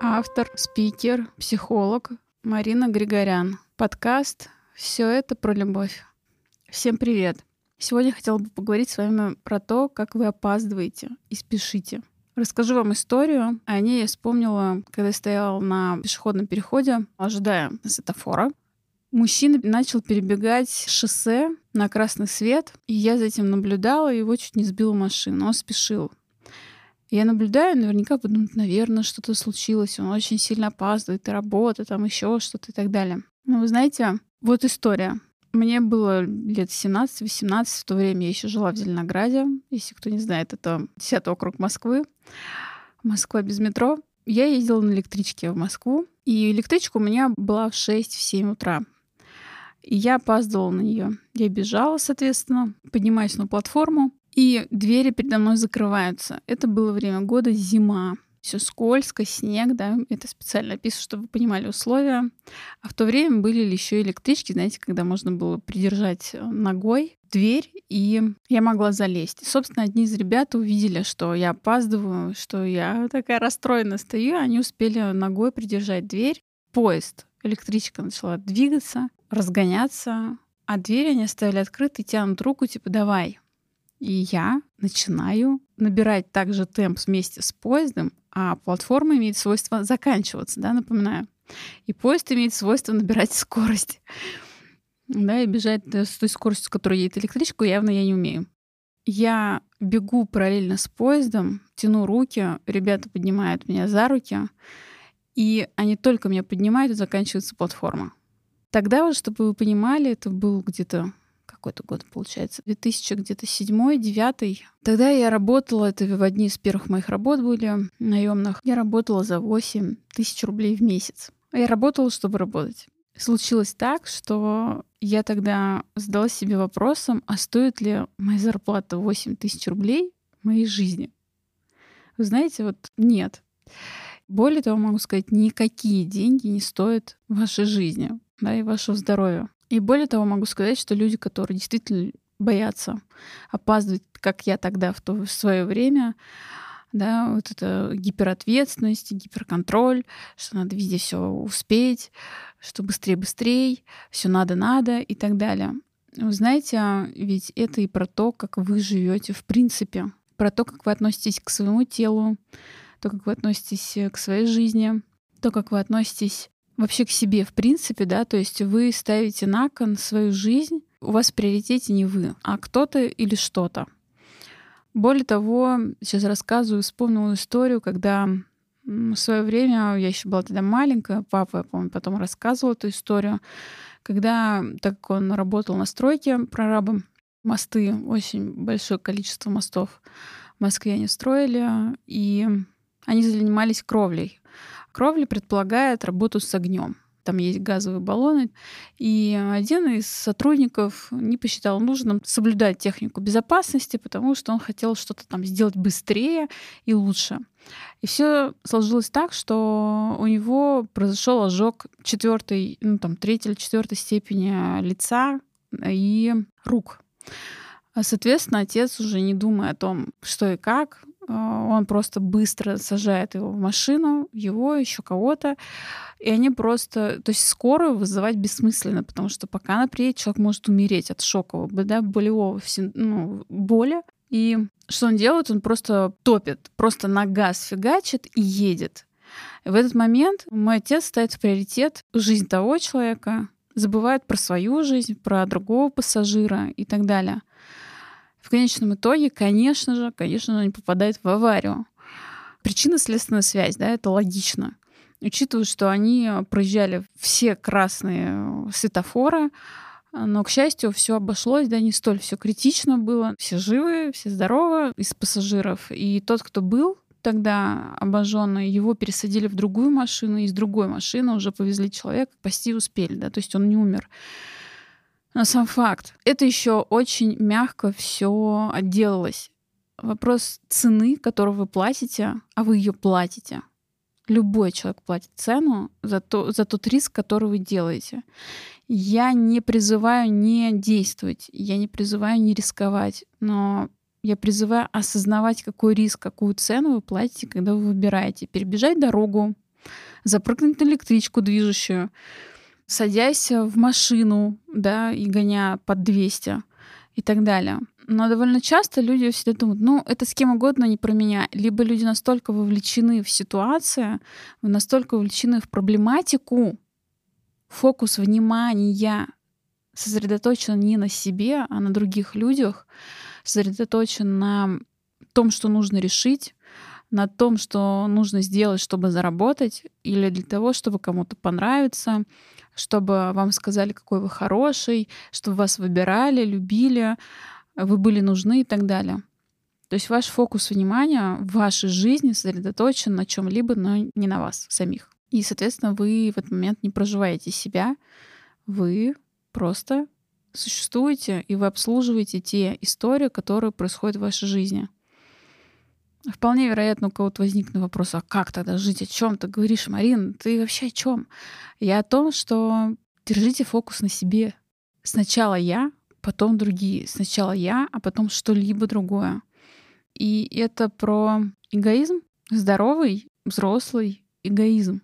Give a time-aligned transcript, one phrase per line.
[0.00, 2.10] Автор, спикер, психолог
[2.42, 3.58] Марина Григорян.
[3.76, 6.02] Подкаст «Все это про любовь».
[6.70, 7.44] Всем привет!
[7.78, 12.02] Сегодня хотела бы поговорить с вами про то, как вы опаздываете и спешите.
[12.36, 13.60] Расскажу вам историю.
[13.64, 18.50] О ней я вспомнила, когда я стояла на пешеходном переходе, ожидая светофора.
[19.12, 24.56] Мужчина начал перебегать шоссе на красный свет, и я за этим наблюдала, и его чуть
[24.56, 25.46] не сбила машина.
[25.46, 26.10] Он спешил.
[27.10, 32.40] Я наблюдаю, наверняка подумаю, наверное, что-то случилось, он очень сильно опаздывает, и работа, там еще
[32.40, 33.22] что-то и так далее.
[33.44, 35.20] Но вы знаете, вот история.
[35.54, 39.46] Мне было лет 17-18, в то время я еще жила в Зеленограде.
[39.70, 42.02] Если кто не знает, это 10 округ Москвы.
[43.04, 43.98] Москва без метро.
[44.26, 48.82] Я ездила на электричке в Москву, и электричка у меня была в 6-7 утра.
[49.80, 51.18] И я опаздывала на нее.
[51.34, 56.40] Я бежала, соответственно, поднимаюсь на платформу, и двери передо мной закрываются.
[56.48, 61.66] Это было время года зима все скользко, снег, да, это специально описано, чтобы вы понимали
[61.66, 62.30] условия.
[62.82, 67.72] А в то время были еще электрички, знаете, когда можно было придержать э, ногой дверь,
[67.88, 69.46] и я могла залезть.
[69.46, 75.00] Собственно, одни из ребят увидели, что я опаздываю, что я такая расстроена стою, они успели
[75.12, 76.42] ногой придержать дверь.
[76.70, 80.36] Поезд, электричка начала двигаться, разгоняться,
[80.66, 83.38] а дверь они оставили открытой, тянут руку, типа, давай.
[84.00, 90.72] И я начинаю набирать также темп вместе с поездом, а платформа имеет свойство заканчиваться, да,
[90.72, 91.26] напоминаю.
[91.86, 94.00] И поезд имеет свойство набирать скорость.
[95.06, 98.46] Да, и бежать с той скоростью, с которой едет электричка, явно я не умею.
[99.06, 104.38] Я бегу параллельно с поездом, тяну руки, ребята поднимают меня за руки,
[105.34, 108.14] и они только меня поднимают, и заканчивается платформа.
[108.70, 111.12] Тогда вот, чтобы вы понимали, это был где-то
[111.64, 114.62] какой-то год, получается, 2000 где-то седьмой, девятый.
[114.82, 118.60] Тогда я работала, это в одни из первых моих работ были наемных.
[118.62, 121.30] Я работала за 8 тысяч рублей в месяц.
[121.54, 122.86] Я работала, чтобы работать.
[123.16, 129.66] Случилось так, что я тогда задала себе вопросом, а стоит ли моя зарплата 8 тысяч
[129.66, 131.10] рублей моей жизни?
[132.18, 133.42] Вы знаете, вот нет.
[134.28, 138.10] Более того, могу сказать, никакие деньги не стоят вашей жизни
[138.40, 139.48] да, и вашего здоровья.
[139.74, 143.00] И более того, могу сказать, что люди, которые действительно боятся
[143.50, 146.14] опаздывать, как я тогда в, то, в свое время,
[146.92, 150.04] да, вот это гиперответственность, гиперконтроль,
[150.36, 152.12] что надо везде все успеть,
[152.60, 153.78] что быстрее, быстрее,
[154.12, 155.72] все надо, надо и так далее.
[156.16, 160.86] Вы знаете, ведь это и про то, как вы живете в принципе, про то, как
[160.86, 162.36] вы относитесь к своему телу,
[163.00, 165.02] то, как вы относитесь к своей жизни,
[165.40, 169.68] то, как вы относитесь вообще к себе в принципе, да, то есть вы ставите на
[169.68, 173.86] кон свою жизнь, у вас в приоритете не вы, а кто-то или что-то.
[174.94, 178.28] Более того, сейчас рассказываю, вспомнила историю, когда
[178.84, 183.40] в свое время, я еще была тогда маленькая, папа, я помню, потом рассказывал эту историю,
[184.02, 187.04] когда, так как он работал на стройке прорабом,
[187.42, 190.02] мосты, очень большое количество мостов
[190.58, 192.46] в Москве они строили, и
[193.06, 194.40] они занимались кровлей.
[194.94, 196.96] Кровля предполагает работу с огнем.
[197.24, 198.52] Там есть газовые баллоны.
[198.96, 205.26] И один из сотрудников не посчитал нужным соблюдать технику безопасности, потому что он хотел что-то
[205.26, 206.46] там сделать быстрее
[206.84, 207.40] и лучше.
[208.02, 213.98] И все сложилось так, что у него произошел ожог четвертой, ну там третьей или четвертой
[213.98, 215.40] степени лица
[215.84, 216.32] и
[216.64, 217.00] рук.
[218.00, 223.50] Соответственно, отец уже не думая о том, что и как, он просто быстро сажает его
[223.50, 225.56] в машину, его, еще кого-то,
[226.18, 227.20] и они просто...
[227.22, 231.84] То есть скорую вызывать бессмысленно, потому что пока она приедет, человек может умереть от шокового,
[231.84, 232.60] да, болевого
[232.94, 234.02] ну, боли.
[234.30, 234.58] И
[234.88, 235.50] что он делает?
[235.50, 239.06] Он просто топит, просто на газ фигачит и едет.
[239.64, 244.82] И в этот момент мой отец ставит в приоритет жизнь того человека, забывает про свою
[244.84, 247.42] жизнь, про другого пассажира и так далее—
[248.44, 251.86] в конечном итоге, конечно же, конечно же, они попадают в аварию.
[252.62, 254.76] Причинно-следственная связь, да, это логично.
[255.22, 259.48] Учитывая, что они проезжали все красные светофоры,
[260.12, 263.34] но, к счастью, все обошлось, да, не столь все критично было.
[263.38, 265.90] Все живы, все здоровы из пассажиров.
[265.90, 271.32] И тот, кто был тогда обожженный, его пересадили в другую машину, и из другой машины
[271.32, 274.06] уже повезли человека, спасти успели, да, то есть он не умер.
[275.34, 276.14] Но сам факт.
[276.24, 279.50] Это еще очень мягко все отделалось.
[279.98, 283.62] Вопрос цены, которую вы платите, а вы ее платите.
[284.28, 288.22] Любой человек платит цену за, то, за тот риск, который вы делаете.
[288.86, 293.88] Я не призываю не действовать, я не призываю не рисковать, но
[294.22, 299.54] я призываю осознавать, какой риск, какую цену вы платите, когда вы выбираете перебежать дорогу,
[300.24, 302.10] запрыгнуть на электричку движущую,
[302.86, 306.62] садясь в машину, да, и гоня под 200
[307.14, 307.80] и так далее.
[308.06, 311.48] Но довольно часто люди всегда думают, ну, это с кем угодно не про меня.
[311.52, 314.20] Либо люди настолько вовлечены в ситуацию,
[314.60, 316.78] настолько вовлечены в проблематику,
[317.68, 319.28] фокус внимания
[319.94, 322.86] сосредоточен не на себе, а на других людях,
[323.42, 324.80] сосредоточен на
[325.32, 326.54] том, что нужно решить,
[327.10, 332.24] на том, что нужно сделать, чтобы заработать, или для того, чтобы кому-то понравиться,
[332.74, 337.16] чтобы вам сказали, какой вы хороший, чтобы вас выбирали, любили,
[337.76, 339.22] вы были нужны и так далее.
[339.88, 344.66] То есть ваш фокус внимания в вашей жизни сосредоточен на чем-либо, но не на вас
[344.68, 345.10] самих.
[345.30, 347.96] И, соответственно, вы в этот момент не проживаете себя,
[348.66, 349.14] вы
[349.52, 350.06] просто
[350.52, 354.88] существуете, и вы обслуживаете те истории, которые происходят в вашей жизни.
[356.26, 360.34] Вполне вероятно, у кого-то возникнет вопрос, а как тогда жить, о чем ты говоришь, Марин?
[360.34, 361.26] Ты вообще о чем?
[361.80, 362.94] Я о том, что
[363.26, 364.54] держите фокус на себе.
[365.02, 365.92] Сначала я,
[366.22, 367.06] потом другие.
[367.06, 369.42] Сначала я, а потом что-либо другое.
[370.14, 375.02] И это про эгоизм, здоровый, взрослый эгоизм.